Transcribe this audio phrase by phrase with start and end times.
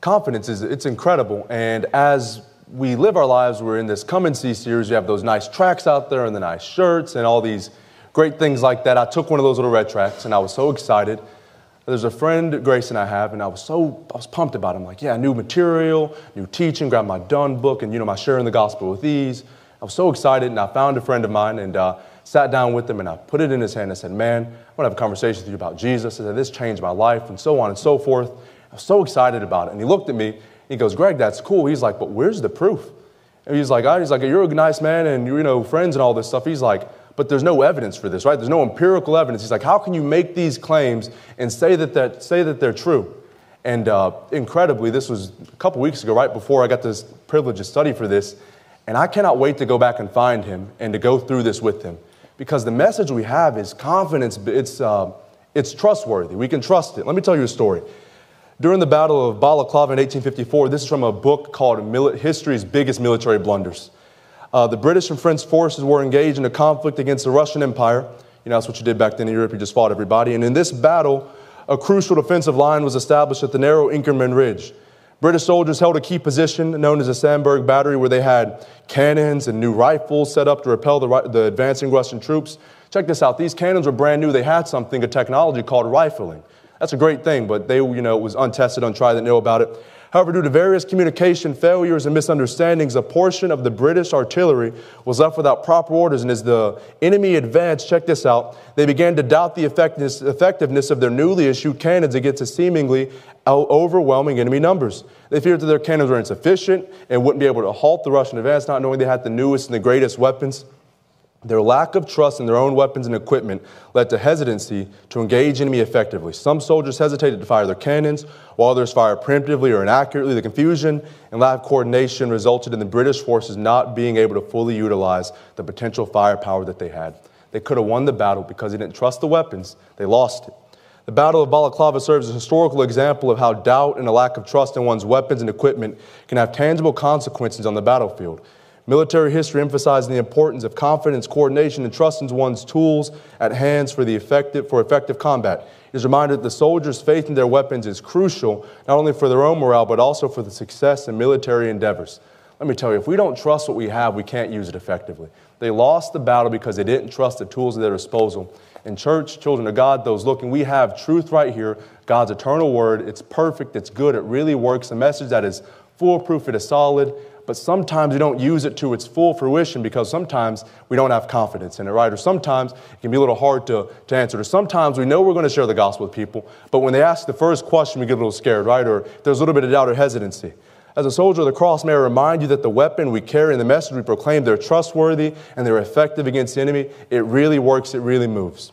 [0.00, 1.46] confidence is it's incredible.
[1.50, 4.88] And as we live our lives, we're in this come and see series.
[4.88, 7.70] You have those nice tracts out there and the nice shirts and all these
[8.12, 8.96] great things like that.
[8.96, 11.20] I took one of those little red tracts and I was so excited.
[11.86, 14.76] There's a friend, Grace, and I have, and I was so I was pumped about
[14.76, 14.78] it.
[14.78, 18.14] I'm like, yeah, new material, new teaching, grabbed my done book, and you know, my
[18.14, 19.42] sharing the gospel with ease.
[19.82, 22.74] I was so excited, and I found a friend of mine and uh, sat down
[22.74, 23.90] with him, and I put it in his hand.
[23.90, 26.20] I said, man, I want to have a conversation with you about Jesus.
[26.20, 28.30] I said, this changed my life, and so on and so forth.
[28.70, 29.72] I was so excited about it.
[29.72, 31.66] And he looked at me, he goes, Greg, that's cool.
[31.66, 32.90] He's like, but where's the proof?
[33.46, 36.14] And he's like, he's like, you're a nice man and you know, friends and all
[36.14, 36.44] this stuff.
[36.44, 38.36] He's like, but there's no evidence for this, right?
[38.36, 39.42] There's no empirical evidence.
[39.42, 42.72] He's like, how can you make these claims and say that, that, say that they're
[42.72, 43.14] true?
[43.64, 47.58] And uh, incredibly, this was a couple weeks ago, right before I got this privilege
[47.58, 48.36] to study for this.
[48.86, 51.60] And I cannot wait to go back and find him and to go through this
[51.60, 51.98] with him.
[52.36, 55.12] Because the message we have is confidence, it's, uh,
[55.54, 56.36] it's trustworthy.
[56.36, 57.06] We can trust it.
[57.06, 57.82] Let me tell you a story.
[58.60, 61.82] During the Battle of Balaclava in 1854, this is from a book called
[62.18, 63.90] History's Biggest Military Blunders.
[64.52, 68.06] Uh, the British and French forces were engaged in a conflict against the Russian Empire.
[68.44, 70.34] You know, that's what you did back then in Europe, you just fought everybody.
[70.34, 71.32] And in this battle,
[71.70, 74.74] a crucial defensive line was established at the narrow Inkerman Ridge.
[75.22, 79.48] British soldiers held a key position known as the Sandbag Battery, where they had cannons
[79.48, 82.58] and new rifles set up to repel the, the advancing Russian troops.
[82.90, 84.32] Check this out these cannons were brand new.
[84.32, 86.42] They had something, a technology called rifling.
[86.80, 89.60] That's a great thing, but they, you know, it was untested, untried, they know about
[89.60, 89.68] it.
[90.12, 94.72] However, due to various communication failures and misunderstandings, a portion of the British artillery
[95.04, 96.22] was left without proper orders.
[96.22, 100.90] And as the enemy advanced, check this out, they began to doubt the effectiveness, effectiveness
[100.90, 103.12] of their newly issued cannons against a seemingly
[103.46, 105.04] overwhelming enemy numbers.
[105.28, 108.38] They feared that their cannons were insufficient and wouldn't be able to halt the Russian
[108.38, 110.64] advance, not knowing they had the newest and the greatest weapons.
[111.42, 113.62] Their lack of trust in their own weapons and equipment
[113.94, 116.34] led to hesitancy to engage enemy effectively.
[116.34, 118.24] Some soldiers hesitated to fire their cannons,
[118.56, 120.34] while others fired preemptively or inaccurately.
[120.34, 124.46] The confusion and lack of coordination resulted in the British forces not being able to
[124.50, 127.14] fully utilize the potential firepower that they had.
[127.52, 130.54] They could have won the battle because they didn't trust the weapons, they lost it.
[131.06, 134.36] The Battle of Balaclava serves as a historical example of how doubt and a lack
[134.36, 135.98] of trust in one's weapons and equipment
[136.28, 138.46] can have tangible consequences on the battlefield.
[138.86, 143.92] Military history emphasizes the importance of confidence, coordination, and trust in one's tools at hands
[143.92, 145.68] for, the effective, for effective combat.
[145.92, 149.28] It is reminded that the soldiers' faith in their weapons is crucial, not only for
[149.28, 152.20] their own morale, but also for the success in military endeavors.
[152.58, 154.74] Let me tell you, if we don't trust what we have, we can't use it
[154.74, 155.30] effectively.
[155.60, 158.52] They lost the battle because they didn't trust the tools at their disposal.
[158.84, 163.06] In church, children of God, those looking, we have truth right here, God's eternal word.
[163.08, 164.90] It's perfect, it's good, it really works.
[164.90, 165.62] A message that is
[165.96, 167.14] foolproof, it is solid,
[167.50, 171.26] but sometimes we don't use it to its full fruition because sometimes we don't have
[171.26, 172.12] confidence in it, right?
[172.12, 174.38] Or sometimes it can be a little hard to, to answer.
[174.38, 177.02] Or sometimes we know we're going to share the gospel with people, but when they
[177.02, 178.86] ask the first question, we get a little scared, right?
[178.86, 180.52] Or there's a little bit of doubt or hesitancy.
[180.94, 183.52] As a soldier of the cross, may I remind you that the weapon we carry
[183.52, 186.88] and the message we proclaim, they're trustworthy and they're effective against the enemy.
[187.10, 188.70] It really works, it really moves.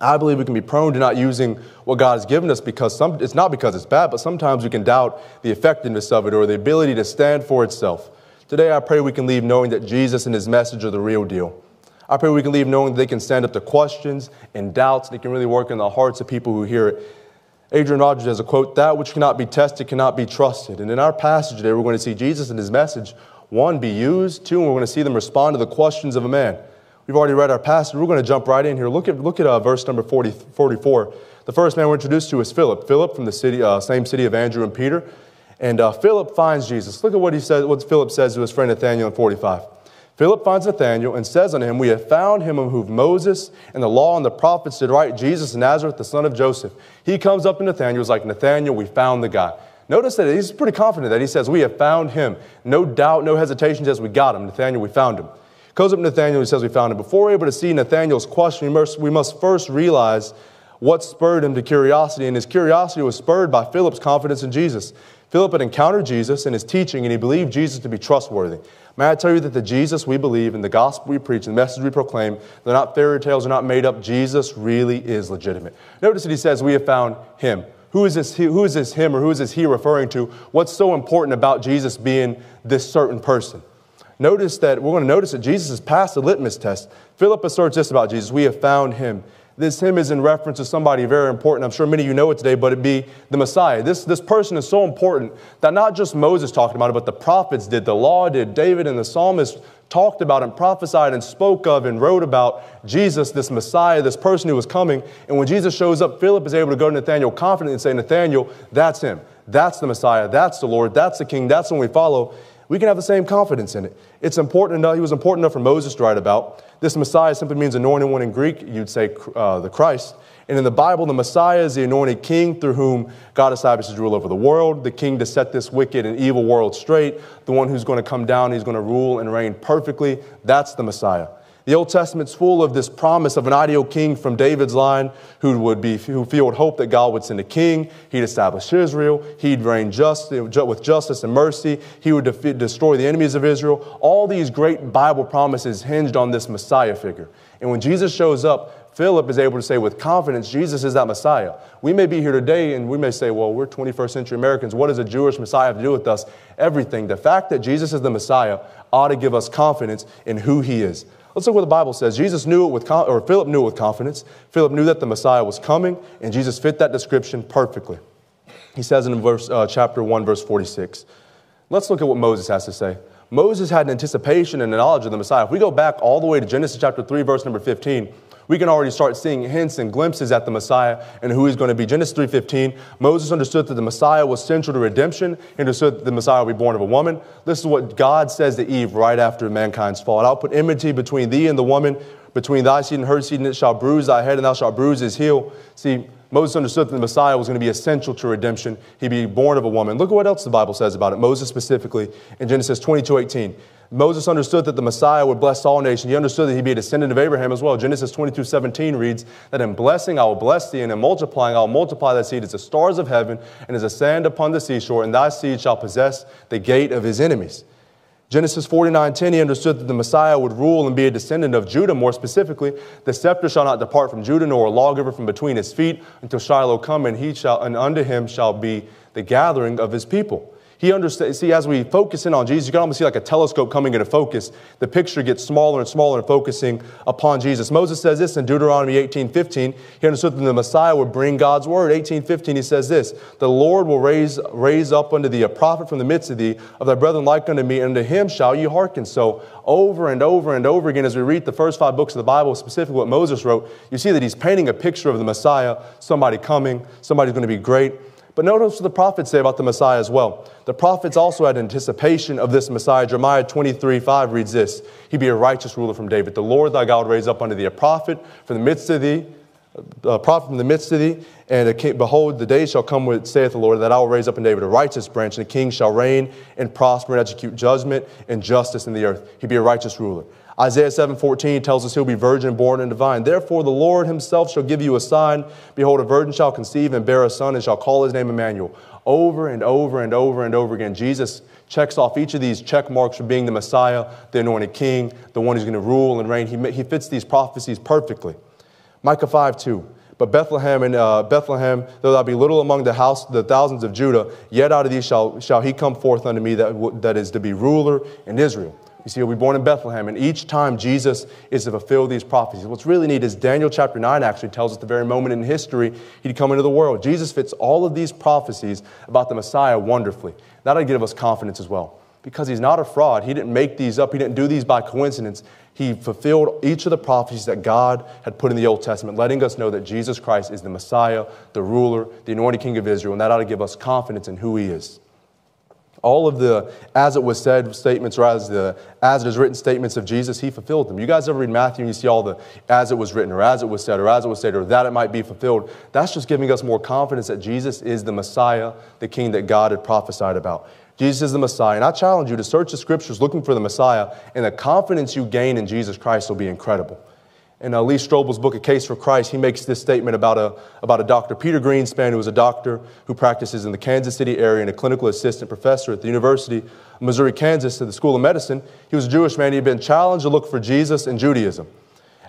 [0.00, 2.96] I believe we can be prone to not using what God has given us because
[2.96, 6.34] some, it's not because it's bad, but sometimes we can doubt the effectiveness of it
[6.34, 8.10] or the ability to stand for itself.
[8.48, 11.24] Today, I pray we can leave knowing that Jesus and his message are the real
[11.24, 11.62] deal.
[12.08, 15.08] I pray we can leave knowing that they can stand up to questions and doubts,
[15.08, 17.16] and they can really work in the hearts of people who hear it.
[17.72, 20.80] Adrian Rogers has a quote That which cannot be tested cannot be trusted.
[20.80, 23.14] And in our passage today, we're going to see Jesus and his message,
[23.48, 26.24] one, be used, two, and we're going to see them respond to the questions of
[26.24, 26.58] a man.
[27.06, 27.94] We've already read our passage.
[27.94, 28.88] We're going to jump right in here.
[28.88, 31.14] Look at, look at uh, verse number 40, 44.
[31.44, 32.88] The first man we're introduced to is Philip.
[32.88, 35.04] Philip from the city, uh, same city of Andrew and Peter.
[35.60, 37.04] And uh, Philip finds Jesus.
[37.04, 39.62] Look at what he says, what Philip says to his friend Nathanael in 45.
[40.16, 43.88] Philip finds Nathanael and says unto him, We have found him whom Moses and the
[43.88, 46.72] law and the prophets did write, Jesus of Nazareth, the son of Joseph.
[47.04, 49.52] He comes up to Nathanael, is like, Nathanael, we found the guy.
[49.88, 52.36] Notice that he's pretty confident that he says, We have found him.
[52.64, 54.46] No doubt, no hesitation, says, We got him.
[54.46, 55.28] Nathanael, we found him.
[55.74, 56.96] Goes up to Nathanael, he says, We found him.
[56.96, 60.32] Before we're able to see Nathanael's question, we must, we must first realize
[60.78, 62.26] what spurred him to curiosity.
[62.26, 64.92] And his curiosity was spurred by Philip's confidence in Jesus.
[65.30, 68.58] Philip had encountered Jesus and his teaching, and he believed Jesus to be trustworthy.
[68.96, 71.56] May I tell you that the Jesus we believe and the gospel we preach and
[71.56, 74.00] the message we proclaim, they're not fairy tales, they're not made up.
[74.00, 75.74] Jesus really is legitimate.
[76.00, 77.64] Notice that he says, We have found him.
[77.90, 80.26] Who is, this, who is this him or who is this he referring to?
[80.52, 83.62] What's so important about Jesus being this certain person?
[84.18, 86.90] Notice that we're going to notice that Jesus has passed the litmus test.
[87.16, 89.24] Philip asserts this about Jesus We have found him.
[89.56, 91.64] This him is in reference to somebody very important.
[91.64, 93.84] I'm sure many of you know it today, but it be the Messiah.
[93.84, 97.12] This, this person is so important that not just Moses talked about it, but the
[97.12, 99.58] prophets did, the law did, David and the psalmist
[99.90, 104.48] talked about and prophesied and spoke of and wrote about Jesus, this Messiah, this person
[104.48, 105.04] who was coming.
[105.28, 107.92] And when Jesus shows up, Philip is able to go to Nathanael confidently and say,
[107.92, 109.20] Nathanael, that's him.
[109.46, 110.28] That's the Messiah.
[110.28, 110.94] That's the Lord.
[110.94, 111.46] That's the King.
[111.46, 112.34] That's the one we follow.
[112.68, 113.96] We can have the same confidence in it.
[114.20, 116.64] It's important enough, he was important enough for Moses to write about.
[116.80, 118.62] This Messiah simply means anointed one in Greek.
[118.62, 120.14] You'd say uh, the Christ.
[120.48, 124.14] And in the Bible, the Messiah is the anointed king through whom God establishes rule
[124.14, 127.68] over the world, the king to set this wicked and evil world straight, the one
[127.68, 130.22] who's going to come down, he's going to rule and reign perfectly.
[130.44, 131.28] That's the Messiah.
[131.66, 135.58] The Old Testament's full of this promise of an ideal king from David's line who
[135.60, 137.88] would be who filled hope that God would send a king.
[138.10, 139.24] He'd establish Israel.
[139.38, 141.80] He'd reign just, with justice and mercy.
[142.00, 143.98] He would defeat, destroy the enemies of Israel.
[144.02, 147.30] All these great Bible promises hinged on this Messiah figure.
[147.62, 151.06] And when Jesus shows up, Philip is able to say with confidence, Jesus is that
[151.06, 151.54] Messiah.
[151.80, 154.74] We may be here today and we may say, well, we're 21st century Americans.
[154.74, 156.26] What does a Jewish Messiah have to do with us?
[156.58, 157.06] Everything.
[157.06, 158.60] The fact that Jesus is the Messiah
[158.92, 161.06] ought to give us confidence in who he is.
[161.34, 162.16] Let's look what the Bible says.
[162.16, 164.24] Jesus knew it with, or Philip knew it with confidence.
[164.50, 167.98] Philip knew that the Messiah was coming, and Jesus fit that description perfectly.
[168.74, 171.06] He says in verse, uh, chapter 1, verse 46.
[171.70, 172.98] Let's look at what Moses has to say.
[173.30, 175.44] Moses had an anticipation and a knowledge of the Messiah.
[175.44, 178.12] If we go back all the way to Genesis chapter 3, verse number 15,
[178.48, 181.68] we can already start seeing hints and glimpses at the Messiah and who he's going
[181.68, 181.86] to be.
[181.86, 185.38] Genesis 3.15, Moses understood that the Messiah was central to redemption.
[185.56, 187.20] He understood that the Messiah would be born of a woman.
[187.44, 190.18] This is what God says to Eve right after mankind's fall.
[190.18, 191.96] And I'll put enmity between thee and the woman,
[192.34, 194.76] between thy seed and her seed, and it shall bruise thy head, and thou shalt
[194.76, 195.52] bruise his heel.
[195.74, 198.76] See, Moses understood that the Messiah was going to be essential to redemption.
[198.98, 199.98] He'd be born of a woman.
[199.98, 201.16] Look at what else the Bible says about it.
[201.16, 202.10] Moses specifically
[202.40, 203.54] in Genesis 22 18.
[203.90, 206.10] Moses understood that the Messiah would bless all nations.
[206.10, 207.76] He understood that he'd be a descendant of Abraham as well.
[207.76, 211.60] Genesis 22 17 reads that in blessing I will bless thee, and in multiplying I
[211.60, 213.38] will multiply thy seed as the stars of heaven
[213.68, 217.02] and as the sand upon the seashore, and thy seed shall possess the gate of
[217.02, 217.64] his enemies.
[218.30, 221.94] Genesis 49:10, he understood that the Messiah would rule and be a descendant of Judah.
[221.94, 222.72] More specifically,
[223.04, 226.38] the scepter shall not depart from Judah, nor a lawgiver from between his feet, until
[226.38, 230.53] Shiloh come, and he shall, and unto him shall be the gathering of his people.
[230.84, 233.20] He understands, see, as we focus in on Jesus, you can almost see like a
[233.20, 234.52] telescope coming into focus.
[234.80, 237.70] The picture gets smaller and smaller and focusing upon Jesus.
[237.70, 239.72] Moses says this in Deuteronomy 18 15.
[240.02, 241.90] He understood that the Messiah would bring God's word.
[241.90, 245.88] 18 15, he says this The Lord will raise, raise up unto thee a prophet
[245.88, 248.54] from the midst of thee, of thy brethren like unto me, and unto him shall
[248.54, 249.06] you hearken.
[249.06, 252.18] So, over and over and over again, as we read the first five books of
[252.18, 255.24] the Bible, specifically what Moses wrote, you see that he's painting a picture of the
[255.24, 257.94] Messiah, somebody coming, somebody's going to be great.
[258.34, 260.50] But notice what the prophets say about the Messiah as well.
[260.64, 263.06] The prophets also had anticipation of this Messiah.
[263.06, 266.34] Jeremiah 23 5 reads this He be a righteous ruler from David.
[266.34, 269.26] The Lord thy God raise up unto thee a prophet from the midst of thee,
[270.04, 271.24] a prophet from the midst of thee.
[271.48, 274.28] And king, behold, the day shall come, with, saith the Lord, that I will raise
[274.28, 277.54] up in David a righteous branch, and the king shall reign and prosper and execute
[277.54, 279.28] judgment and justice in the earth.
[279.38, 280.24] He be a righteous ruler.
[280.58, 283.24] Isaiah 7:14 tells us he'll be virgin born and divine.
[283.24, 285.44] Therefore the Lord himself shall give you a sign.
[285.74, 288.72] Behold, a virgin shall conceive and bear a son and shall call his name Emmanuel.
[289.04, 292.88] Over and over and over and over again, Jesus checks off each of these check
[292.88, 296.28] marks for being the Messiah, the anointed king, the one who's going to rule and
[296.28, 296.46] reign.
[296.46, 298.36] He, he fits these prophecies perfectly.
[299.04, 299.88] Micah 5 2.
[300.16, 303.92] But Bethlehem and uh, Bethlehem, though thou be little among the house, the thousands of
[303.92, 307.30] Judah, yet out of thee shall, shall he come forth unto me that, that is
[307.32, 308.78] to be ruler in Israel.
[309.04, 312.24] You see, he'll be born in Bethlehem, and each time Jesus is to fulfill these
[312.24, 312.66] prophecies.
[312.66, 315.92] What's really neat is Daniel chapter 9 actually tells us the very moment in history
[316.22, 317.02] he'd come into the world.
[317.02, 320.32] Jesus fits all of these prophecies about the Messiah wonderfully.
[320.62, 322.00] That'll give us confidence as well.
[322.22, 323.24] Because he's not a fraud.
[323.24, 325.42] He didn't make these up, he didn't do these by coincidence.
[325.74, 329.42] He fulfilled each of the prophecies that God had put in the Old Testament, letting
[329.42, 333.12] us know that Jesus Christ is the Messiah, the ruler, the anointed king of Israel,
[333.12, 335.00] and that ought to give us confidence in who he is
[336.04, 339.54] all of the as it was said statements or as the as it is written
[339.54, 340.98] statements of Jesus, he fulfilled them.
[340.98, 342.38] You guys ever read Matthew and you see all the
[342.68, 344.64] as it was written or as it was said or as it was said or
[344.66, 345.70] that it might be fulfilled?
[345.92, 349.70] That's just giving us more confidence that Jesus is the Messiah, the king that God
[349.70, 350.68] had prophesied about.
[350.96, 351.76] Jesus is the Messiah.
[351.76, 355.16] And I challenge you to search the scriptures looking for the Messiah, and the confidence
[355.16, 357.00] you gain in Jesus Christ will be incredible.
[357.60, 360.54] In uh, Lee Strobel's book, A Case for Christ, he makes this statement about a,
[360.82, 364.38] about a doctor, Peter Greenspan, who was a doctor who practices in the Kansas City
[364.38, 368.16] area and a clinical assistant professor at the University of Missouri, Kansas, at the School
[368.16, 368.62] of Medicine.
[368.90, 369.52] He was a Jewish man.
[369.52, 371.66] He had been challenged to look for Jesus in Judaism.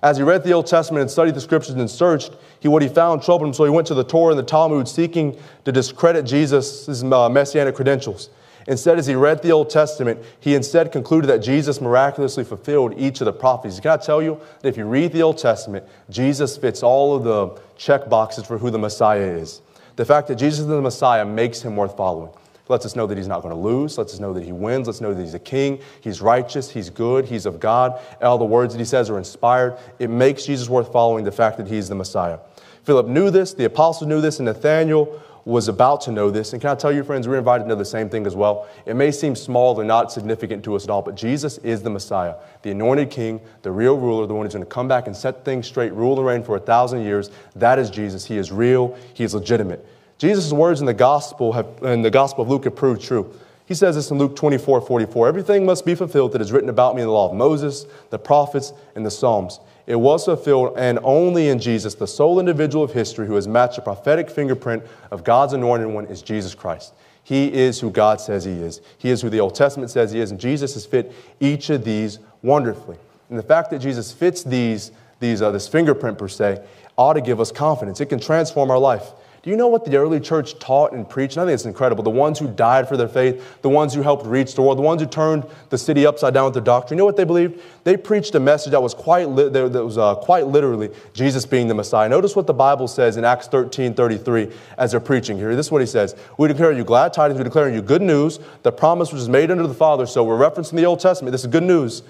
[0.02, 2.88] As he read the Old Testament and studied the scriptures and searched, he, what he
[2.88, 6.26] found troubled him, so he went to the Torah and the Talmud seeking to discredit
[6.26, 8.30] Jesus' uh, messianic credentials.
[8.68, 13.22] Instead, as he read the Old Testament, he instead concluded that Jesus miraculously fulfilled each
[13.22, 13.80] of the prophecies.
[13.80, 17.24] Can I tell you that if you read the Old Testament, Jesus fits all of
[17.24, 19.62] the check boxes for who the Messiah is.
[19.98, 22.30] The fact that Jesus is the Messiah makes him worth following.
[22.30, 24.52] It lets us know that he's not going to lose, lets us know that he
[24.52, 28.02] wins, lets us know that he's a king, he's righteous, he's good, he's of God.
[28.24, 29.78] All the words that he says are inspired.
[30.00, 32.40] It makes Jesus worth following the fact that he's the Messiah.
[32.84, 36.54] Philip knew this, the apostles knew this, and Nathanael was about to know this.
[36.54, 38.68] And can I tell you, friends, we're invited to know the same thing as well.
[38.88, 41.90] It may seem small or not significant to us at all, but Jesus is the
[41.92, 42.34] Messiah,
[42.64, 45.46] the anointed king, the real ruler, the one who's going to come back and set
[45.46, 47.30] things straight, rule and reign for a thousand years.
[47.56, 48.26] That is Jesus.
[48.26, 49.86] He is real, he is legitimate.
[50.18, 53.32] Jesus' words in the gospel have, in the gospel of Luke have proved true.
[53.68, 55.28] He says this in Luke 24, 44.
[55.28, 58.20] Everything must be fulfilled that is written about me in the law of Moses, the
[58.20, 59.60] prophets, and the Psalms.
[59.88, 63.76] It was fulfilled, and only in Jesus, the sole individual of history who has matched
[63.76, 66.94] the prophetic fingerprint of God's anointed one, is Jesus Christ.
[67.24, 68.82] He is who God says he is.
[68.98, 71.84] He is who the Old Testament says he is, and Jesus has fit each of
[71.84, 72.98] these wonderfully.
[73.30, 76.64] And the fact that Jesus fits these, these uh, this fingerprint per se,
[76.98, 78.00] ought to give us confidence.
[78.00, 79.12] It can transform our life.
[79.46, 81.38] Do you know what the early church taught and preached?
[81.38, 82.04] And I think it's incredible.
[82.04, 84.82] The ones who died for their faith, the ones who helped reach the world, the
[84.82, 86.98] ones who turned the city upside down with their doctrine.
[86.98, 87.62] You know what they believed?
[87.84, 91.68] They preached a message that was quite, li- that was, uh, quite literally Jesus being
[91.68, 92.10] the Messiah.
[92.10, 95.56] Notice what the Bible says in Acts 13 33 as they're preaching here.
[95.56, 98.40] This is what he says We declare you glad tidings, we declare you good news.
[98.64, 100.08] The promise which is made unto the Father.
[100.08, 101.34] So we're referencing the Old Testament.
[101.34, 102.02] This is good news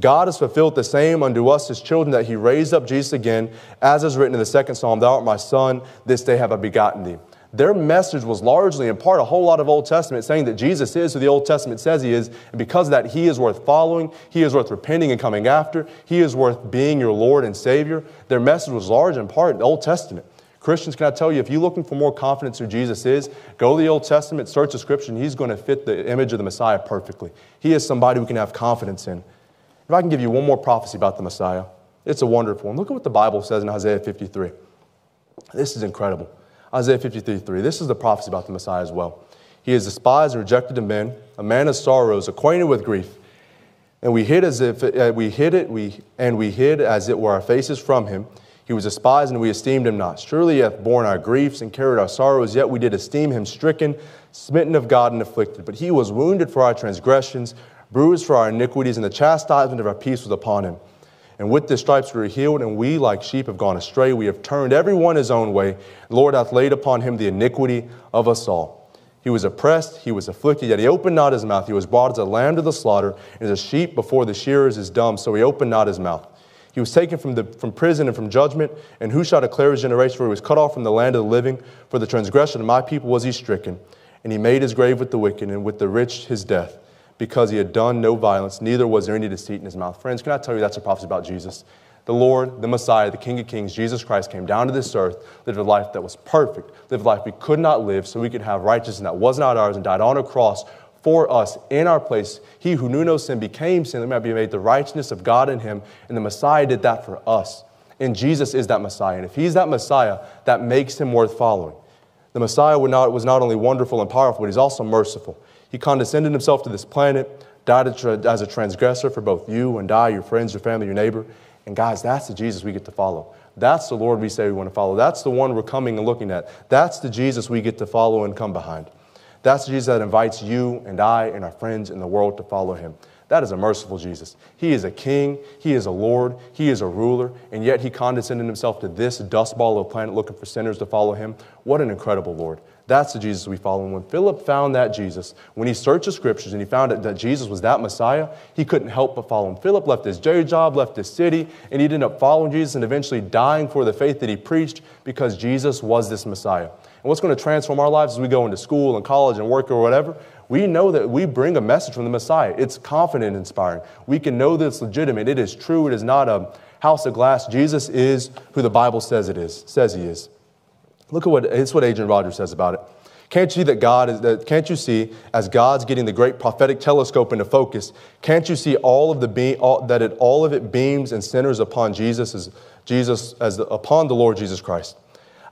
[0.00, 3.50] God has fulfilled the same unto us, his children, that he raised up Jesus again,
[3.80, 6.56] as is written in the second psalm Thou art my son, this day have I
[6.56, 7.18] begotten thee.
[7.52, 10.96] Their message was largely, in part, a whole lot of Old Testament, saying that Jesus
[10.96, 13.64] is who the Old Testament says he is, and because of that, he is worth
[13.64, 17.56] following, he is worth repenting and coming after, he is worth being your Lord and
[17.56, 18.02] Savior.
[18.26, 20.26] Their message was large in part the Old Testament.
[20.58, 23.76] Christians, can I tell you, if you're looking for more confidence who Jesus is, go
[23.76, 26.38] to the Old Testament, search the Scripture, and He's going to fit the image of
[26.38, 27.30] the Messiah perfectly.
[27.60, 29.22] He is somebody we can have confidence in.
[29.88, 31.64] If I can give you one more prophecy about the Messiah,
[32.04, 32.76] it's a wonderful one.
[32.76, 34.50] Look at what the Bible says in Isaiah 53.
[35.52, 36.30] This is incredible.
[36.72, 37.60] Isaiah 53 3.
[37.60, 39.24] This is the prophecy about the Messiah as well.
[39.62, 43.08] He is despised and rejected of men, a man of sorrows, acquainted with grief.
[44.02, 47.18] And we hid as if uh, we hid it, we, and we hid as it
[47.18, 48.26] were our faces from him.
[48.66, 50.18] He was despised, and we esteemed him not.
[50.18, 53.46] Surely he hath borne our griefs and carried our sorrows, yet we did esteem him
[53.46, 53.94] stricken,
[54.32, 55.64] smitten of God, and afflicted.
[55.64, 57.54] But he was wounded for our transgressions
[57.94, 60.76] bruised for our iniquities, and the chastisement of our peace was upon him.
[61.38, 64.12] And with the stripes we are healed, and we, like sheep, have gone astray.
[64.12, 65.76] We have turned every one his own way.
[66.08, 68.92] The Lord hath laid upon him the iniquity of us all.
[69.22, 71.66] He was oppressed, he was afflicted, yet he opened not his mouth.
[71.66, 74.34] He was brought as a lamb to the slaughter, and as a sheep before the
[74.34, 76.26] shearers is dumb, so he opened not his mouth.
[76.74, 79.82] He was taken from, the, from prison and from judgment, and who shall declare his
[79.82, 80.18] generation?
[80.18, 81.62] For he was cut off from the land of the living.
[81.88, 83.78] For the transgression of my people was he stricken.
[84.24, 86.78] And he made his grave with the wicked, and with the rich his death
[87.18, 90.00] because he had done no violence, neither was there any deceit in his mouth.
[90.00, 91.64] Friends, can I tell you that's a prophecy about Jesus?
[92.06, 95.24] The Lord, the Messiah, the King of Kings, Jesus Christ came down to this earth,
[95.46, 98.28] lived a life that was perfect, lived a life we could not live so we
[98.28, 100.64] could have righteousness that was not ours, and died on a cross
[101.02, 102.40] for us in our place.
[102.58, 105.48] He who knew no sin became sin that might be made the righteousness of God
[105.48, 107.64] in him, and the Messiah did that for us.
[108.00, 109.16] And Jesus is that Messiah.
[109.16, 111.76] And if he's that Messiah, that makes him worth following.
[112.32, 115.38] The Messiah was not only wonderful and powerful, but he's also merciful.
[115.74, 120.10] He condescended himself to this planet, died as a transgressor for both you and I,
[120.10, 121.26] your friends, your family, your neighbor.
[121.66, 123.34] And guys, that's the Jesus we get to follow.
[123.56, 124.94] That's the Lord we say we want to follow.
[124.94, 126.48] That's the one we're coming and looking at.
[126.68, 128.88] That's the Jesus we get to follow and come behind.
[129.42, 132.44] That's the Jesus that invites you and I and our friends in the world to
[132.44, 132.94] follow him.
[133.26, 134.36] That is a merciful Jesus.
[134.56, 137.90] He is a king, he is a Lord, he is a ruler, and yet he
[137.90, 141.34] condescended himself to this dust ball of planet looking for sinners to follow him.
[141.64, 142.60] What an incredible Lord.
[142.86, 143.84] That's the Jesus we follow.
[143.84, 147.16] And when Philip found that Jesus, when he searched the scriptures and he found that
[147.16, 149.56] Jesus was that Messiah, he couldn't help but follow him.
[149.56, 152.84] Philip left his day job, left his city, and he ended up following Jesus and
[152.84, 156.64] eventually dying for the faith that he preached because Jesus was this Messiah.
[156.68, 159.48] And what's going to transform our lives as we go into school and college and
[159.48, 160.14] work or whatever?
[160.50, 162.54] We know that we bring a message from the Messiah.
[162.58, 163.80] It's confident inspiring.
[164.06, 165.26] We can know that it's legitimate.
[165.26, 165.86] It is true.
[165.86, 167.46] It is not a house of glass.
[167.46, 170.28] Jesus is who the Bible says it is, says he is.
[171.14, 172.80] Look at what it's what Adrian Rogers says about it.
[173.30, 176.40] Can't you see that God is that can't you see as God's getting the great
[176.40, 180.44] prophetic telescope into focus, can't you see all of the beam, all, that it all
[180.44, 182.50] of it beams and centers upon Jesus as
[182.84, 184.96] Jesus as the, upon the Lord Jesus Christ?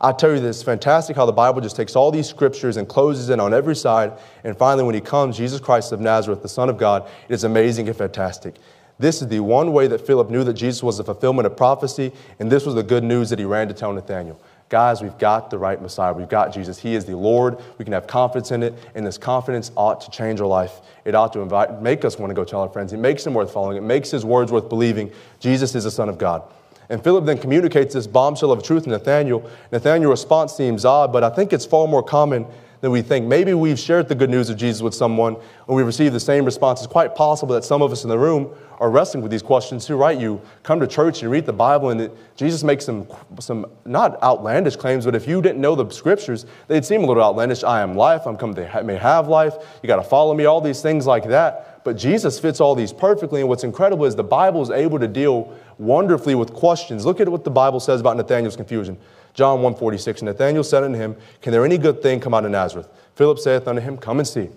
[0.01, 2.89] I tell you this it's fantastic how the Bible just takes all these scriptures and
[2.89, 4.15] closes in on every side.
[4.43, 7.45] And finally, when he comes, Jesus Christ of Nazareth, the Son of God, it is
[7.45, 8.57] amazing and fantastic.
[8.99, 12.11] This is the one way that Philip knew that Jesus was the fulfillment of prophecy,
[12.41, 14.41] and this was the good news that he ran to tell Nathanael.
[14.73, 16.15] Guys, we've got the right Messiah.
[16.15, 16.79] We've got Jesus.
[16.79, 17.59] He is the Lord.
[17.77, 20.81] We can have confidence in it, and this confidence ought to change our life.
[21.05, 22.95] It ought to invite, make us want to go tell our friends.
[22.95, 23.77] It makes him worth following.
[23.77, 25.13] It makes his words worth believing.
[25.41, 26.43] Jesus is the Son of God.
[26.89, 29.47] And Philip then communicates this bombshell of truth to Nathanael.
[29.73, 32.47] Nathanael's response seems odd, but I think it's far more common
[32.83, 35.87] then we think maybe we've shared the good news of Jesus with someone and we've
[35.87, 36.81] received the same response.
[36.81, 39.87] It's quite possible that some of us in the room are wrestling with these questions
[39.87, 40.19] too, right?
[40.19, 43.07] You come to church and read the Bible, and it, Jesus makes some,
[43.39, 47.23] some not outlandish claims, but if you didn't know the scriptures, they'd seem a little
[47.23, 47.63] outlandish.
[47.63, 50.61] I am life, I'm come to may have life, you got to follow me, all
[50.61, 51.85] these things like that.
[51.85, 55.07] But Jesus fits all these perfectly, and what's incredible is the Bible is able to
[55.07, 57.05] deal wonderfully with questions.
[57.05, 58.97] Look at what the Bible says about Nathanael's confusion.
[59.35, 62.89] John 1.46, Nathanael said unto him, Can there any good thing come out of Nazareth?
[63.15, 64.49] Philip saith unto him, Come and see.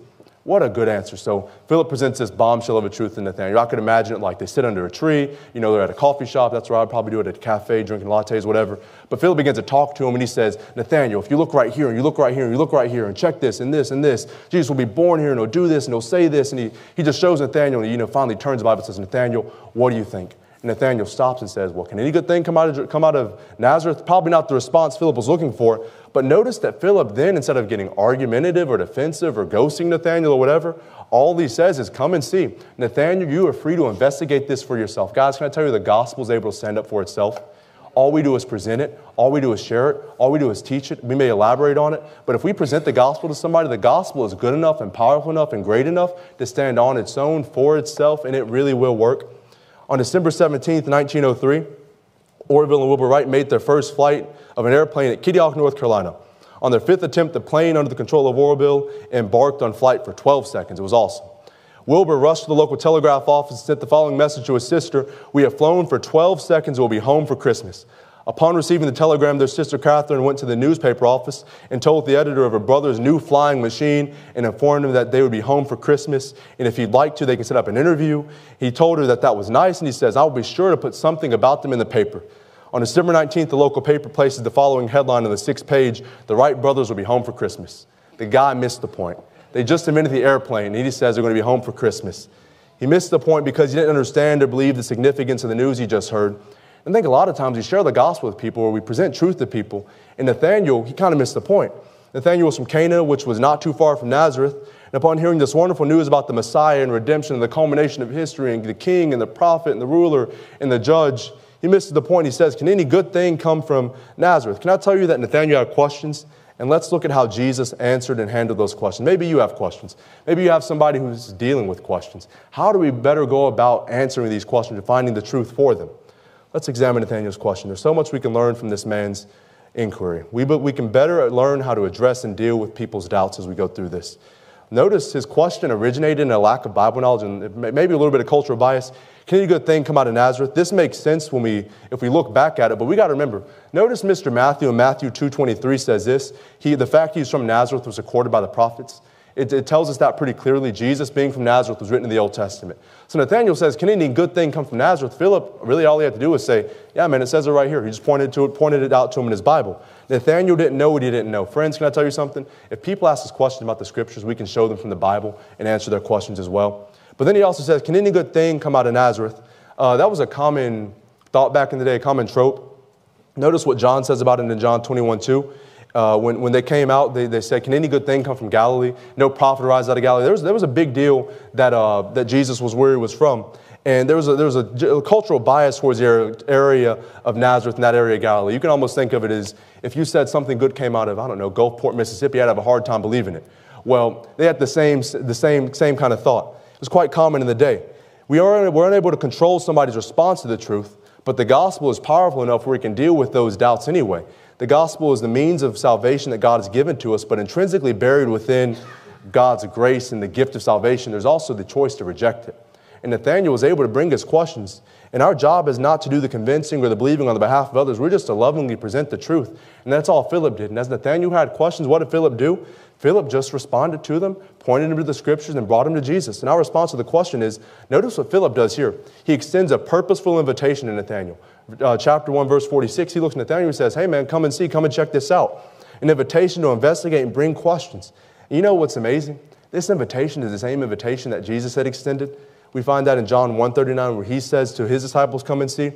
[0.44, 1.16] What a good answer.
[1.16, 3.58] So Philip presents this bombshell of a truth to Nathanael.
[3.58, 5.94] I could imagine it like they sit under a tree, you know, they're at a
[5.94, 6.52] coffee shop.
[6.52, 8.78] That's where I'd probably do it at a cafe, drinking lattes, whatever.
[9.08, 11.72] But Philip begins to talk to him and he says, Nathanael, if you look right
[11.72, 13.74] here and you look right here and you look right here and check this and
[13.74, 16.28] this and this, Jesus will be born here and he'll do this and he'll say
[16.28, 16.52] this.
[16.52, 19.00] And he, he just shows Nathanael and, you know, finally turns the Bible and says,
[19.00, 19.42] Nathanael,
[19.72, 20.36] what do you think?
[20.62, 23.40] Nathanael stops and says, Well, can any good thing come out, of, come out of
[23.58, 24.06] Nazareth?
[24.06, 25.86] Probably not the response Philip was looking for.
[26.12, 30.38] But notice that Philip then, instead of getting argumentative or defensive or ghosting Nathanael or
[30.38, 32.54] whatever, all he says is, Come and see.
[32.78, 35.14] Nathanael, you are free to investigate this for yourself.
[35.14, 37.40] Guys, can I tell you the gospel is able to stand up for itself?
[37.96, 39.00] All we do is present it.
[39.16, 40.02] All we do is share it.
[40.18, 41.02] All we do is teach it.
[41.02, 42.02] We may elaborate on it.
[42.26, 45.30] But if we present the gospel to somebody, the gospel is good enough and powerful
[45.30, 48.94] enough and great enough to stand on its own for itself, and it really will
[48.94, 49.35] work.
[49.88, 51.64] On December 17, 1903,
[52.48, 55.76] Orville and Wilbur Wright made their first flight of an airplane at Kitty Hawk, North
[55.76, 56.14] Carolina.
[56.60, 60.12] On their fifth attempt, the plane under the control of Orville embarked on flight for
[60.12, 60.80] 12 seconds.
[60.80, 61.26] It was awesome.
[61.86, 65.06] Wilbur rushed to the local telegraph office and sent the following message to his sister
[65.32, 67.86] We have flown for 12 seconds and will be home for Christmas.
[68.28, 72.16] Upon receiving the telegram, their sister Katharine went to the newspaper office and told the
[72.16, 75.64] editor of her brother's new flying machine and informed him that they would be home
[75.64, 76.34] for Christmas.
[76.58, 78.26] And if he'd like to, they could set up an interview.
[78.58, 80.96] He told her that that was nice, and he says, I'll be sure to put
[80.96, 82.24] something about them in the paper.
[82.74, 86.34] On December 19th, the local paper places the following headline on the sixth page The
[86.34, 87.86] Wright brothers will be home for Christmas.
[88.16, 89.20] The guy missed the point.
[89.52, 92.28] They just invented the airplane, and he says they're going to be home for Christmas.
[92.78, 95.78] He missed the point because he didn't understand or believe the significance of the news
[95.78, 96.38] he just heard.
[96.86, 99.12] I think a lot of times we share the gospel with people or we present
[99.12, 99.88] truth to people.
[100.18, 101.72] And Nathanael, he kind of missed the point.
[102.14, 104.54] Nathanael was from Cana, which was not too far from Nazareth.
[104.54, 108.10] And upon hearing this wonderful news about the Messiah and redemption and the culmination of
[108.10, 111.90] history and the king and the prophet and the ruler and the judge, he misses
[111.90, 112.24] the point.
[112.24, 114.60] He says, Can any good thing come from Nazareth?
[114.60, 116.24] Can I tell you that Nathanael had questions?
[116.60, 119.04] And let's look at how Jesus answered and handled those questions.
[119.04, 119.96] Maybe you have questions.
[120.24, 122.28] Maybe you have somebody who's dealing with questions.
[122.52, 125.90] How do we better go about answering these questions and finding the truth for them?
[126.56, 127.68] Let's examine Nathanael's question.
[127.68, 129.26] There's so much we can learn from this man's
[129.74, 130.24] inquiry.
[130.32, 133.46] We, but we can better learn how to address and deal with people's doubts as
[133.46, 134.16] we go through this.
[134.70, 138.22] Notice his question originated in a lack of Bible knowledge and maybe a little bit
[138.22, 138.90] of cultural bias.
[139.26, 140.54] Can any good thing come out of Nazareth?
[140.54, 143.12] This makes sense when we, if we look back at it, but we got to
[143.12, 143.42] remember.
[143.74, 144.32] Notice Mr.
[144.32, 146.32] Matthew in Matthew 2.23 says this.
[146.58, 149.02] He, the fact he's from Nazareth was recorded by the prophets.
[149.36, 150.72] It, it, tells us that pretty clearly.
[150.72, 152.80] Jesus being from Nazareth was written in the Old Testament.
[153.06, 155.18] So Nathanael says, Can any good thing come from Nazareth?
[155.18, 157.68] Philip, really all he had to do was say, Yeah, man, it says it right
[157.68, 157.84] here.
[157.84, 159.80] He just pointed, to it, pointed it out to him in his Bible.
[160.08, 161.44] Nathanael didn't know what he didn't know.
[161.44, 162.46] Friends, can I tell you something?
[162.70, 165.38] If people ask us questions about the scriptures, we can show them from the Bible
[165.58, 166.90] and answer their questions as well.
[167.18, 169.38] But then he also says, Can any good thing come out of Nazareth?
[169.76, 170.94] Uh, that was a common
[171.26, 172.72] thought back in the day, a common trope.
[173.36, 175.52] Notice what John says about it in John 21 2
[175.96, 178.50] uh, when, when they came out, they, they said, Can any good thing come from
[178.50, 178.92] Galilee?
[179.16, 180.24] No prophet rise out of Galilee.
[180.24, 183.14] There was, there was a big deal that, uh, that Jesus was where he was
[183.14, 183.46] from.
[183.86, 187.84] And there was a, there was a cultural bias towards the area of Nazareth and
[187.84, 188.52] that area of Galilee.
[188.52, 191.18] You can almost think of it as if you said something good came out of,
[191.18, 193.44] I don't know, Gulfport, Mississippi, I'd have a hard time believing it.
[193.86, 196.56] Well, they had the same, the same, same kind of thought.
[196.74, 197.84] It was quite common in the day.
[198.28, 202.00] We are, we're unable to control somebody's response to the truth, but the gospel is
[202.00, 204.24] powerful enough where we can deal with those doubts anyway.
[204.58, 207.92] The gospel is the means of salvation that God has given to us, but intrinsically
[207.92, 208.76] buried within
[209.30, 212.54] God's grace and the gift of salvation, there's also the choice to reject it.
[213.02, 214.80] And Nathanael was able to bring his questions.
[215.12, 217.70] And our job is not to do the convincing or the believing on the behalf
[217.70, 218.00] of others.
[218.00, 219.48] We're just to lovingly present the truth.
[219.84, 220.70] And that's all Philip did.
[220.70, 222.66] And as Nathanael had questions, what did Philip do?
[222.98, 226.40] Philip just responded to them, pointed them to the scriptures, and brought them to Jesus.
[226.40, 228.94] And our response to the question is notice what Philip does here.
[229.24, 231.38] He extends a purposeful invitation to Nathanael
[231.80, 234.54] uh, chapter 1, verse 46, he looks at Nathanael and says, Hey, man, come and
[234.54, 235.72] see, come and check this out.
[236.00, 238.12] An invitation to investigate and bring questions.
[238.48, 239.38] And you know what's amazing?
[239.70, 242.36] This invitation is the same invitation that Jesus had extended.
[242.72, 245.92] We find that in John 139, where he says to his disciples, Come and see.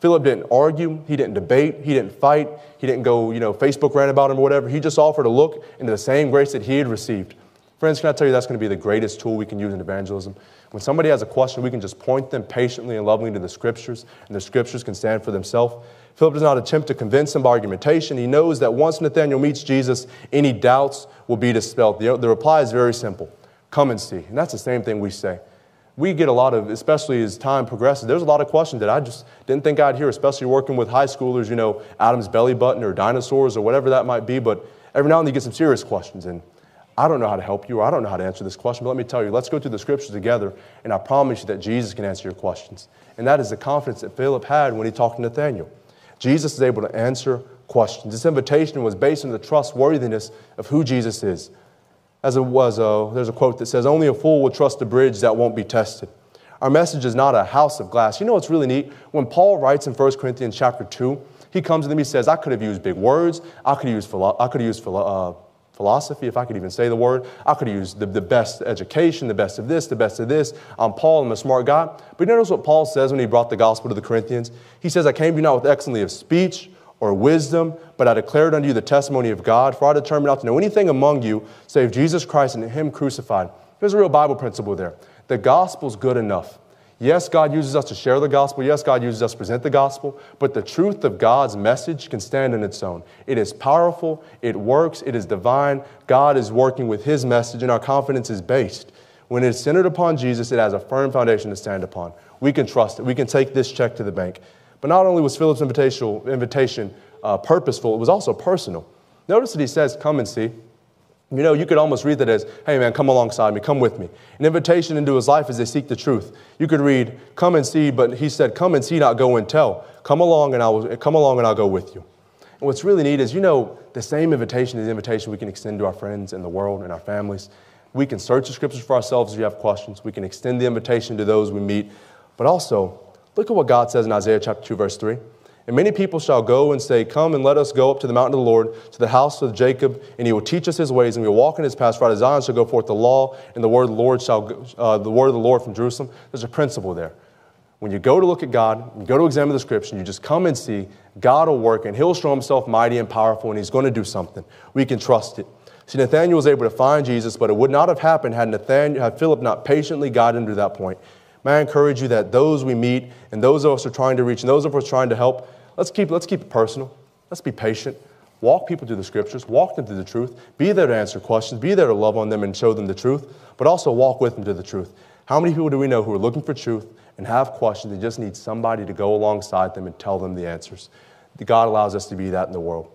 [0.00, 3.94] Philip didn't argue, he didn't debate, he didn't fight, he didn't go, you know, Facebook
[3.94, 4.68] rant about him or whatever.
[4.68, 7.34] He just offered a look into the same grace that he had received.
[7.78, 9.72] Friends, can I tell you that's going to be the greatest tool we can use
[9.72, 10.34] in evangelism?
[10.70, 13.48] When somebody has a question, we can just point them patiently and lovingly to the
[13.48, 15.86] scriptures, and the scriptures can stand for themselves.
[16.16, 18.18] Philip does not attempt to convince him by argumentation.
[18.18, 22.00] He knows that once Nathanael meets Jesus, any doubts will be dispelled.
[22.00, 23.32] The, the reply is very simple
[23.70, 24.24] come and see.
[24.28, 25.40] And that's the same thing we say.
[25.98, 28.88] We get a lot of, especially as time progresses, there's a lot of questions that
[28.88, 32.54] I just didn't think I'd hear, especially working with high schoolers, you know, Adam's belly
[32.54, 34.38] button or dinosaurs or whatever that might be.
[34.38, 36.26] But every now and then you get some serious questions.
[36.26, 36.40] And
[36.96, 38.54] I don't know how to help you or I don't know how to answer this
[38.54, 40.52] question, but let me tell you, let's go through the scriptures together,
[40.84, 42.88] and I promise you that Jesus can answer your questions.
[43.16, 45.68] And that is the confidence that Philip had when he talked to Nathanael.
[46.20, 48.14] Jesus is able to answer questions.
[48.14, 51.50] This invitation was based on the trustworthiness of who Jesus is.
[52.22, 54.84] As it was, uh, there's a quote that says, Only a fool will trust a
[54.84, 56.08] bridge that won't be tested.
[56.60, 58.18] Our message is not a house of glass.
[58.18, 58.92] You know what's really neat?
[59.12, 61.20] When Paul writes in 1 Corinthians chapter 2,
[61.52, 63.94] he comes to them, he says, I could have used big words, I could have
[63.94, 65.34] used, philo- I could have used philo- uh,
[65.72, 67.24] philosophy, if I could even say the word.
[67.46, 70.52] I could use the, the best education, the best of this, the best of this.
[70.76, 71.88] I'm Paul, I'm a smart guy.
[72.16, 74.50] But notice what Paul says when he brought the gospel to the Corinthians?
[74.80, 76.70] He says, I came to you not with excellency of speech
[77.00, 80.40] or wisdom, but I declared unto you the testimony of God, for I determined not
[80.40, 83.50] to know anything among you save Jesus Christ and Him crucified.
[83.80, 84.94] There's a real Bible principle there.
[85.28, 86.58] The gospel's good enough.
[87.00, 88.64] Yes, God uses us to share the gospel.
[88.64, 90.18] Yes, God uses us to present the gospel.
[90.40, 93.04] But the truth of God's message can stand on its own.
[93.28, 95.82] It is powerful, it works, it is divine.
[96.08, 98.90] God is working with His message, and our confidence is based.
[99.28, 102.12] When it is centered upon Jesus, it has a firm foundation to stand upon.
[102.40, 103.04] We can trust it.
[103.04, 104.40] We can take this check to the bank.
[104.80, 108.86] But not only was Philip's invitation, uh, purposeful, it was also personal.
[109.28, 110.50] Notice that he says, Come and see.
[111.30, 113.98] You know, you could almost read that as, hey man, come alongside me, come with
[113.98, 114.08] me.
[114.38, 116.34] An invitation into his life as they seek the truth.
[116.58, 119.46] You could read, come and see, but he said, come and see, not go and
[119.46, 119.84] tell.
[120.04, 122.02] Come along and I will come along and I'll go with you.
[122.40, 125.48] And what's really neat is, you know, the same invitation is the invitation we can
[125.48, 127.50] extend to our friends in the world and our families.
[127.92, 130.02] We can search the scriptures for ourselves if you have questions.
[130.02, 131.90] We can extend the invitation to those we meet.
[132.38, 133.00] But also,
[133.38, 135.16] look at what God says in Isaiah chapter 2, verse 3.
[135.68, 138.12] And many people shall go and say, Come and let us go up to the
[138.12, 140.90] mountain of the Lord, to the house of Jacob, and he will teach us his
[140.90, 141.96] ways, and we will walk in his paths.
[141.96, 144.20] For out of Zion shall go forth the law, and the word of the Lord
[144.20, 146.10] shall uh, the word of the Lord from Jerusalem.
[146.32, 147.12] There's a principle there.
[147.78, 150.22] When you go to look at God, you go to examine the scripture, you just
[150.22, 150.88] come and see
[151.20, 154.02] God will work, and He'll show Himself mighty and powerful, and He's going to do
[154.02, 154.44] something.
[154.74, 155.46] We can trust it.
[155.86, 159.00] See, Nathanael was able to find Jesus, but it would not have happened had Nathanael,
[159.00, 160.98] had Philip not patiently guided him to that point.
[161.44, 164.24] May I encourage you that those we meet and those of us are trying to
[164.24, 165.48] reach and those of us trying to help,
[165.78, 166.92] Let's keep, let's keep it personal.
[167.30, 167.96] Let's be patient.
[168.40, 170.36] Walk people through the scriptures, walk them through the truth.
[170.58, 172.94] Be there to answer questions, be there to love on them and show them the
[172.94, 174.92] truth, but also walk with them to the truth.
[175.26, 178.02] How many people do we know who are looking for truth and have questions and
[178.02, 180.90] just need somebody to go alongside them and tell them the answers?
[181.44, 182.90] God allows us to be that in the world.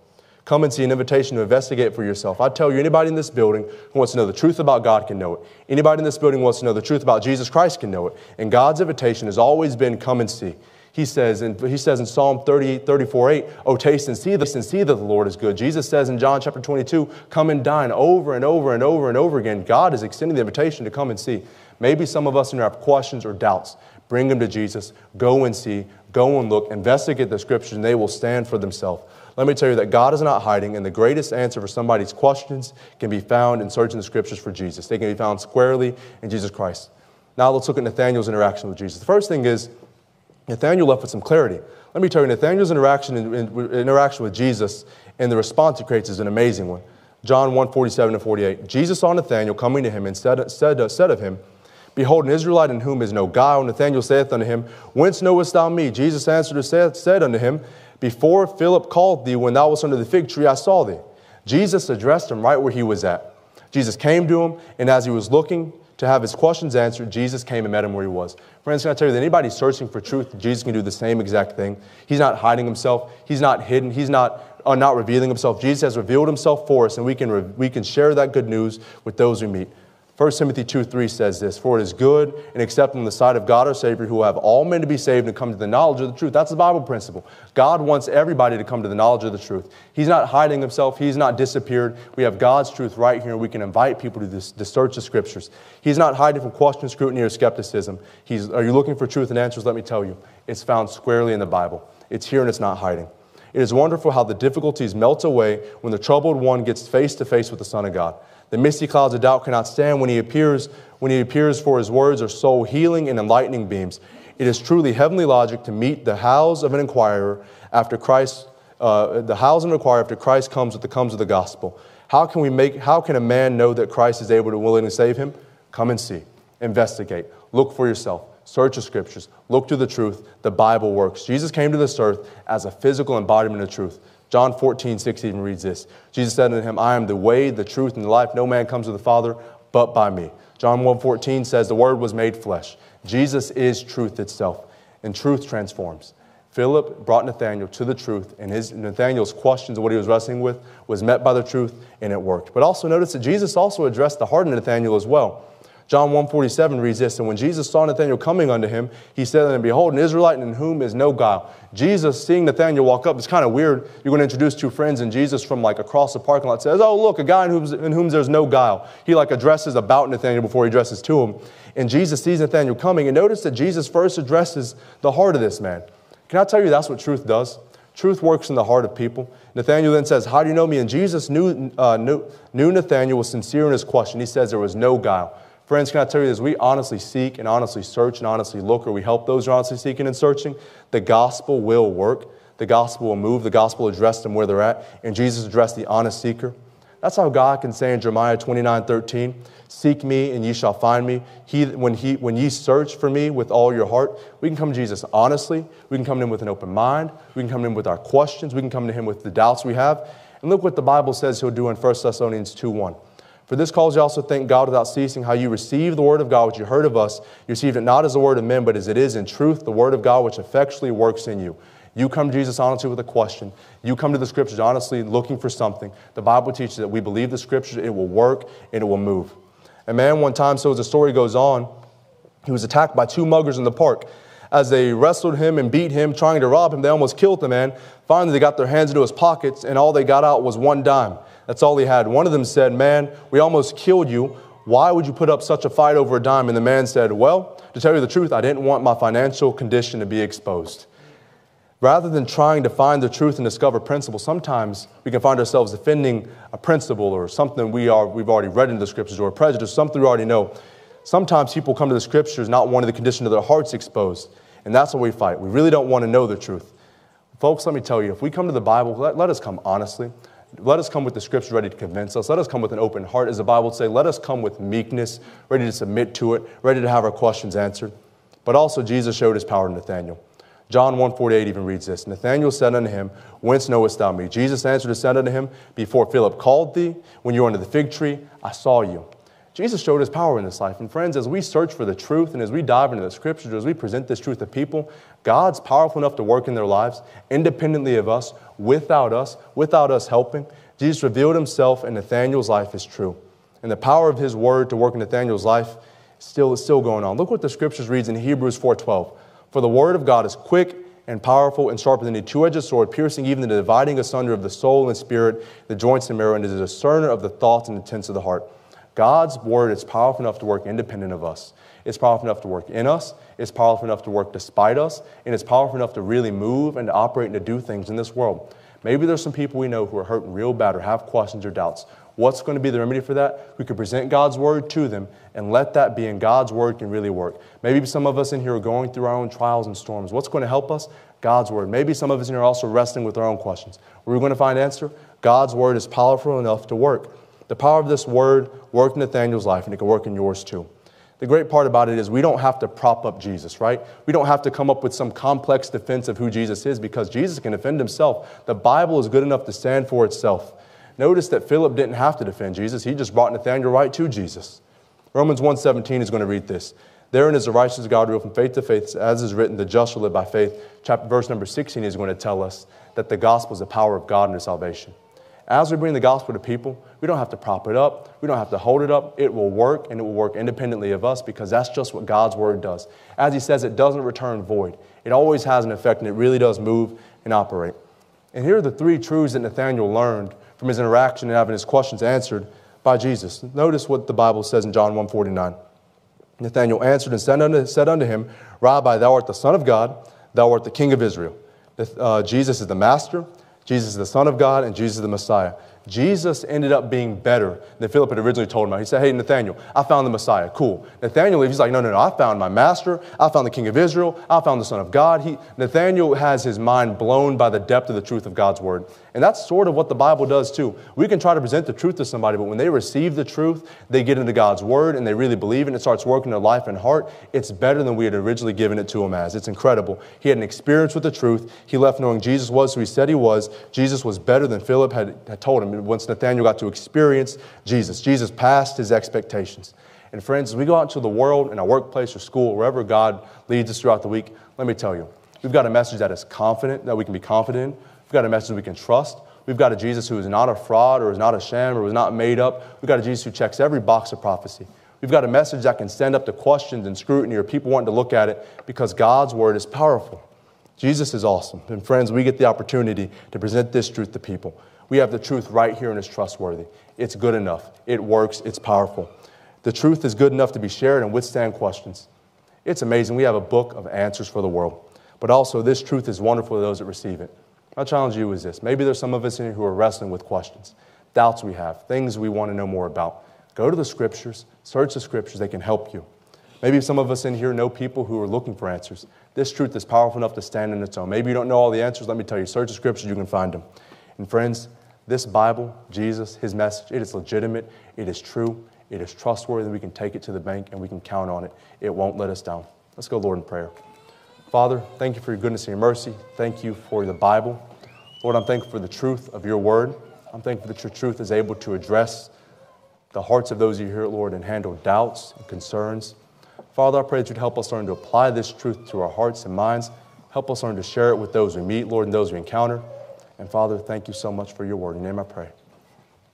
[0.45, 2.41] Come and see an invitation to investigate for yourself.
[2.41, 5.07] I tell you, anybody in this building who wants to know the truth about God
[5.07, 5.39] can know it.
[5.69, 8.07] Anybody in this building who wants to know the truth about Jesus Christ can know
[8.07, 8.17] it.
[8.37, 10.55] And God's invitation has always been come and see.
[10.91, 14.53] He says, in, he says in Psalm 38, 34, 8, Oh, taste and see this
[14.53, 15.57] and see that the Lord is good.
[15.57, 19.17] Jesus says in John chapter 22, Come and dine over and over and over and
[19.17, 19.63] over again.
[19.63, 21.41] God is extending the invitation to come and see.
[21.79, 23.75] Maybe some of us in have questions or doubts.
[24.07, 24.93] Bring them to Jesus.
[25.17, 25.85] Go and see.
[26.11, 26.69] Go and look.
[26.69, 29.03] Investigate the scriptures, and they will stand for themselves.
[29.35, 32.13] Let me tell you that God is not hiding, and the greatest answer for somebody's
[32.13, 34.87] questions can be found in searching the scriptures for Jesus.
[34.87, 36.91] They can be found squarely in Jesus Christ.
[37.35, 38.99] Now let's look at Nathanael's interaction with Jesus.
[38.99, 39.69] The first thing is,
[40.47, 41.59] Nathanael left with some clarity.
[41.93, 44.85] Let me tell you, Nathanael's interaction, in, in, interaction with Jesus
[45.17, 46.81] and the response he creates is an amazing one.
[47.23, 48.67] John 1 47 and 48.
[48.67, 51.39] Jesus saw Nathanael coming to him and said, said, said of him,
[51.95, 53.63] Behold, an Israelite in whom is no guile.
[53.63, 55.91] Nathanael saith unto him, Whence knowest thou me?
[55.91, 57.61] Jesus answered and said unto him,
[58.03, 60.97] Before Philip called thee, when thou wast under the fig tree, I saw thee.
[61.45, 63.33] Jesus addressed him right where he was at.
[63.71, 67.45] Jesus came to him, and as he was looking, to have his questions answered, Jesus
[67.45, 68.35] came and met him where he was.
[68.61, 71.21] Friends, can I tell you that anybody searching for truth, Jesus can do the same
[71.21, 71.77] exact thing.
[72.05, 75.61] He's not hiding himself, he's not hidden, he's not, uh, not revealing himself.
[75.61, 78.81] Jesus has revealed himself for us, and we can, we can share that good news
[79.05, 79.69] with those we meet.
[80.17, 83.35] 1 Timothy 2 3 says this For it is good and acceptable in the sight
[83.35, 85.57] of God our Savior, who will have all men to be saved and come to
[85.57, 86.31] the knowledge of the truth.
[86.31, 87.25] That's the Bible principle.
[87.55, 89.73] God wants everybody to come to the knowledge of the truth.
[89.93, 91.97] He's not hiding himself, He's not disappeared.
[92.15, 94.93] We have God's truth right here, and we can invite people to, this, to search
[94.95, 95.49] the scriptures.
[95.81, 97.97] He's not hiding from question, scrutiny, or skepticism.
[98.23, 99.65] He's, are you looking for truth and answers?
[99.65, 101.89] Let me tell you, it's found squarely in the Bible.
[102.11, 103.07] It's here and it's not hiding.
[103.53, 107.25] It is wonderful how the difficulties melt away when the troubled one gets face to
[107.25, 108.15] face with the Son of God.
[108.53, 111.89] The misty clouds of doubt cannot stand when he appears, when he appears for his
[111.89, 113.99] words are soul healing and enlightening beams.
[114.37, 118.47] It is truly heavenly logic to meet the hows of an inquirer after Christ,
[118.79, 121.79] uh, the hows of an inquirer after Christ comes with the comes of the gospel.
[122.09, 124.91] How can we make how can a man know that Christ is able to willingly
[124.91, 125.33] save him?
[125.71, 126.21] Come and see.
[126.61, 127.25] Investigate.
[127.53, 128.21] Look for yourself.
[128.43, 129.29] Search the scriptures.
[129.49, 130.27] Look to the truth.
[130.43, 131.25] The Bible works.
[131.25, 133.97] Jesus came to this earth as a physical embodiment of truth.
[134.33, 135.85] John 14, 6 even reads this.
[136.11, 138.29] Jesus said to him, I am the way, the truth, and the life.
[138.33, 139.37] No man comes to the Father
[139.71, 140.31] but by me.
[140.57, 142.75] John 1 14 says, The Word was made flesh.
[143.05, 144.65] Jesus is truth itself,
[145.03, 146.15] and truth transforms.
[146.49, 150.41] Philip brought Nathanael to the truth, and his Nathanael's questions of what he was wrestling
[150.41, 152.55] with was met by the truth, and it worked.
[152.55, 155.45] But also notice that Jesus also addressed the heart of Nathanael as well.
[155.87, 159.55] John 147 reads this, and when Jesus saw Nathanael coming unto him, he said unto
[159.55, 161.53] him, Behold, an Israelite in whom is no guile.
[161.73, 163.89] Jesus, seeing Nathanael walk up, it's kind of weird.
[164.03, 166.79] You're going to introduce two friends, and Jesus from like across the parking lot says,
[166.79, 168.87] Oh, look, a guy in whom, in whom there's no guile.
[169.05, 171.35] He like addresses about Nathanael before he addresses to him.
[171.75, 175.59] And Jesus sees Nathanael coming, and notice that Jesus first addresses the heart of this
[175.59, 175.83] man.
[176.29, 177.59] Can I tell you that's what truth does?
[177.95, 179.31] Truth works in the heart of people.
[179.53, 180.79] Nathanael then says, How do you know me?
[180.79, 184.19] And Jesus knew, uh, knew, knew Nathanael was sincere in his question.
[184.19, 185.37] He says there was no guile.
[185.65, 186.41] Friends, can I tell you this?
[186.41, 189.55] We honestly seek and honestly search and honestly look, or we help those who are
[189.55, 190.55] honestly seeking and searching.
[190.91, 192.27] The gospel will work.
[192.57, 193.43] The gospel will move.
[193.43, 194.85] The gospel address them where they're at.
[195.03, 196.53] And Jesus addressed the honest seeker.
[196.99, 199.35] That's how God can say in Jeremiah 29 13,
[199.67, 201.21] Seek me and ye shall find me.
[201.45, 204.71] He, when, he, when ye search for me with all your heart, we can come
[204.71, 205.65] to Jesus honestly.
[205.89, 207.11] We can come to him with an open mind.
[207.35, 208.53] We can come to him with our questions.
[208.53, 210.09] We can come to him with the doubts we have.
[210.41, 212.95] And look what the Bible says he'll do in 1 Thessalonians 2 1.
[213.45, 216.29] For this cause you also thank God without ceasing, how you received the word of
[216.29, 217.19] God which you heard of us.
[217.19, 219.65] You received it not as the word of men, but as it is in truth,
[219.65, 221.55] the word of God which effectually works in you.
[221.95, 223.51] You come to Jesus honestly with a question.
[223.83, 225.91] You come to the scriptures honestly looking for something.
[226.15, 229.33] The Bible teaches that we believe the scriptures, it will work, and it will move.
[229.87, 231.67] A man one time, so as the story goes on,
[232.45, 234.05] he was attacked by two muggers in the park.
[234.53, 237.49] As they wrestled him and beat him, trying to rob him, they almost killed the
[237.49, 237.73] man.
[238.07, 240.83] Finally, they got their hands into his pockets, and all they got out was one
[240.83, 241.17] dime.
[241.47, 242.07] That's all he had.
[242.07, 244.37] One of them said, Man, we almost killed you.
[244.65, 246.47] Why would you put up such a fight over a dime?
[246.49, 249.51] And the man said, Well, to tell you the truth, I didn't want my financial
[249.51, 250.85] condition to be exposed.
[251.81, 255.71] Rather than trying to find the truth and discover principles, sometimes we can find ourselves
[255.71, 259.31] defending a principle or something we are, we've already read in the scriptures or a
[259.33, 260.55] prejudice, something we already know.
[261.03, 264.29] Sometimes people come to the scriptures not wanting the condition of their hearts exposed,
[264.65, 265.39] and that's what we fight.
[265.39, 266.73] We really don't want to know the truth.
[267.39, 269.59] Folks, let me tell you, if we come to the Bible, let, let us come
[269.65, 270.11] honestly.
[270.59, 272.29] Let us come with the scripture ready to convince us.
[272.29, 273.87] Let us come with an open heart, as the Bible would say.
[273.87, 277.55] Let us come with meekness, ready to submit to it, ready to have our questions
[277.55, 277.91] answered.
[278.45, 280.19] But also, Jesus showed his power to Nathanael.
[280.69, 283.09] John 148 even reads this Nathanael said unto him,
[283.41, 284.27] Whence knowest thou me?
[284.27, 287.65] Jesus answered and said unto him, Before Philip called thee, when you were under the
[287.65, 289.05] fig tree, I saw you.
[289.53, 290.79] Jesus showed his power in this life.
[290.79, 293.53] And friends, as we search for the truth and as we dive into the scriptures,
[293.53, 297.01] as we present this truth to people, God's powerful enough to work in their lives
[297.29, 300.47] independently of us, without us, without us helping.
[300.77, 303.15] Jesus revealed himself in Nathanael's life is true.
[303.61, 305.75] And the power of his word to work in Nathanael's life
[306.17, 307.17] still is still going on.
[307.17, 309.11] Look what the scriptures reads in Hebrews 4:12.
[309.51, 312.89] For the word of God is quick and powerful and sharper than a two-edged sword,
[312.89, 316.43] piercing even the dividing asunder of the soul and spirit, the joints and marrow, and
[316.43, 318.43] is a discerner of the thoughts and intents of the heart.
[318.95, 321.53] God's word is powerful enough to work independent of us.
[321.85, 323.13] It's powerful enough to work in us.
[323.37, 325.01] It's powerful enough to work despite us.
[325.25, 327.95] And it's powerful enough to really move and to operate and to do things in
[327.95, 328.55] this world.
[328.83, 331.51] Maybe there's some people we know who are hurting real bad or have questions or
[331.51, 331.85] doubts.
[332.15, 333.55] What's going to be the remedy for that?
[333.57, 336.89] We could present God's word to them and let that be in God's word can
[336.89, 337.41] really work.
[337.63, 340.11] Maybe some of us in here are going through our own trials and storms.
[340.11, 340.87] What's going to help us?
[341.21, 341.69] God's word.
[341.69, 343.79] Maybe some of us in here are also wrestling with our own questions.
[344.03, 344.91] Where are we going to find answer?
[345.21, 347.15] God's word is powerful enough to work.
[347.53, 350.43] The power of this word worked in Nathanael's life, and it can work in yours
[350.43, 350.67] too.
[351.19, 353.79] The great part about it is we don't have to prop up Jesus, right?
[354.07, 357.11] We don't have to come up with some complex defense of who Jesus is because
[357.11, 358.43] Jesus can defend himself.
[358.47, 360.53] The Bible is good enough to stand for itself.
[360.97, 362.83] Notice that Philip didn't have to defend Jesus.
[362.83, 364.59] He just brought Nathanael right to Jesus.
[365.13, 366.73] Romans 1.17 is going to read this.
[367.11, 369.65] Therein is the righteousness of God revealed from faith to faith, as is written, the
[369.65, 370.59] just shall live by faith.
[370.81, 373.95] Chapter, verse number 16 is going to tell us that the gospel is the power
[373.95, 374.95] of God into salvation.
[375.47, 378.17] As we bring the gospel to people, we don't have to prop it up.
[378.21, 379.19] We don't have to hold it up.
[379.19, 382.35] It will work, and it will work independently of us because that's just what God's
[382.35, 382.87] word does.
[383.17, 384.77] As he says, it doesn't return void.
[385.03, 387.73] It always has an effect, and it really does move and operate.
[388.33, 391.65] And here are the three truths that Nathanael learned from his interaction and having his
[391.65, 392.47] questions answered
[392.83, 393.43] by Jesus.
[393.53, 395.55] Notice what the Bible says in John 1:49.
[396.39, 398.29] Nathanael answered and said unto, said unto him,
[398.59, 401.35] Rabbi, thou art the Son of God, thou art the King of Israel.
[401.97, 403.25] Uh, Jesus is the Master,
[403.65, 405.53] Jesus is the Son of God, and Jesus is the Messiah.
[405.87, 408.79] Jesus ended up being better than Philip had originally told him.
[408.79, 410.49] He said, Hey, Nathanael, I found the Messiah.
[410.49, 410.85] Cool.
[411.01, 413.01] Nathanael, he's like, No, no, no, I found my master.
[413.19, 414.17] I found the King of Israel.
[414.29, 415.21] I found the Son of God.
[415.21, 418.85] He, Nathanael has his mind blown by the depth of the truth of God's word.
[419.13, 420.73] And that's sort of what the Bible does too.
[420.95, 423.69] We can try to present the truth to somebody, but when they receive the truth,
[423.89, 426.39] they get into God's word and they really believe it and it starts working their
[426.39, 427.11] life and heart.
[427.33, 429.35] It's better than we had originally given it to him as.
[429.35, 430.01] It's incredible.
[430.19, 431.51] He had an experience with the truth.
[431.65, 433.49] He left knowing Jesus was who he said he was.
[433.71, 435.72] Jesus was better than Philip had, had told him.
[435.81, 439.73] Once Nathanael got to experience Jesus, Jesus passed his expectations.
[440.11, 442.83] And friends, as we go out into the world, in our workplace or school, wherever
[442.83, 445.07] God leads us throughout the week, let me tell you,
[445.41, 447.79] we've got a message that is confident, that we can be confident in.
[448.05, 449.17] We've got a message we can trust.
[449.45, 451.87] We've got a Jesus who is not a fraud or is not a sham or
[451.87, 452.81] is not made up.
[452.81, 454.67] We've got a Jesus who checks every box of prophecy.
[455.01, 457.87] We've got a message that can stand up to questions and scrutiny or people wanting
[457.87, 460.25] to look at it because God's word is powerful.
[460.77, 461.61] Jesus is awesome.
[461.67, 464.57] And friends, we get the opportunity to present this truth to people.
[464.89, 466.65] We have the truth right here and it's trustworthy.
[466.97, 467.81] It's good enough.
[467.85, 468.41] It works.
[468.45, 469.09] It's powerful.
[469.63, 472.07] The truth is good enough to be shared and withstand questions.
[472.65, 473.15] It's amazing.
[473.15, 474.89] We have a book of answers for the world.
[475.19, 477.33] But also, this truth is wonderful to those that receive it.
[477.75, 478.61] My challenge to you is this.
[478.61, 480.75] Maybe there's some of us in here who are wrestling with questions,
[481.13, 483.23] doubts we have, things we want to know more about.
[483.55, 486.05] Go to the scriptures, search the scriptures, they can help you.
[486.61, 489.05] Maybe some of us in here know people who are looking for answers.
[489.33, 491.09] This truth is powerful enough to stand on its own.
[491.09, 492.07] Maybe you don't know all the answers.
[492.07, 493.63] Let me tell you, search the scriptures, you can find them.
[494.17, 494.69] And friends,
[495.07, 499.79] this Bible, Jesus, his message, it is legitimate, it is true, it is trustworthy, we
[499.79, 501.51] can take it to the bank and we can count on it.
[501.81, 502.65] It won't let us down.
[502.95, 503.71] Let's go, Lord, in prayer.
[504.51, 506.13] Father, thank you for your goodness and your mercy.
[506.37, 507.61] Thank you for the Bible.
[508.23, 509.95] Lord, I'm thankful for the truth of your word.
[510.31, 512.29] I'm thankful that your truth is able to address
[513.13, 516.15] the hearts of those you hear Lord, and handle doubts and concerns.
[516.73, 519.45] Father, I pray that you'd help us learn to apply this truth to our hearts
[519.45, 519.91] and minds.
[520.31, 522.81] Help us learn to share it with those we meet, Lord, and those we encounter.
[523.39, 524.95] And Father, thank you so much for your word.
[524.95, 525.49] In your name I pray.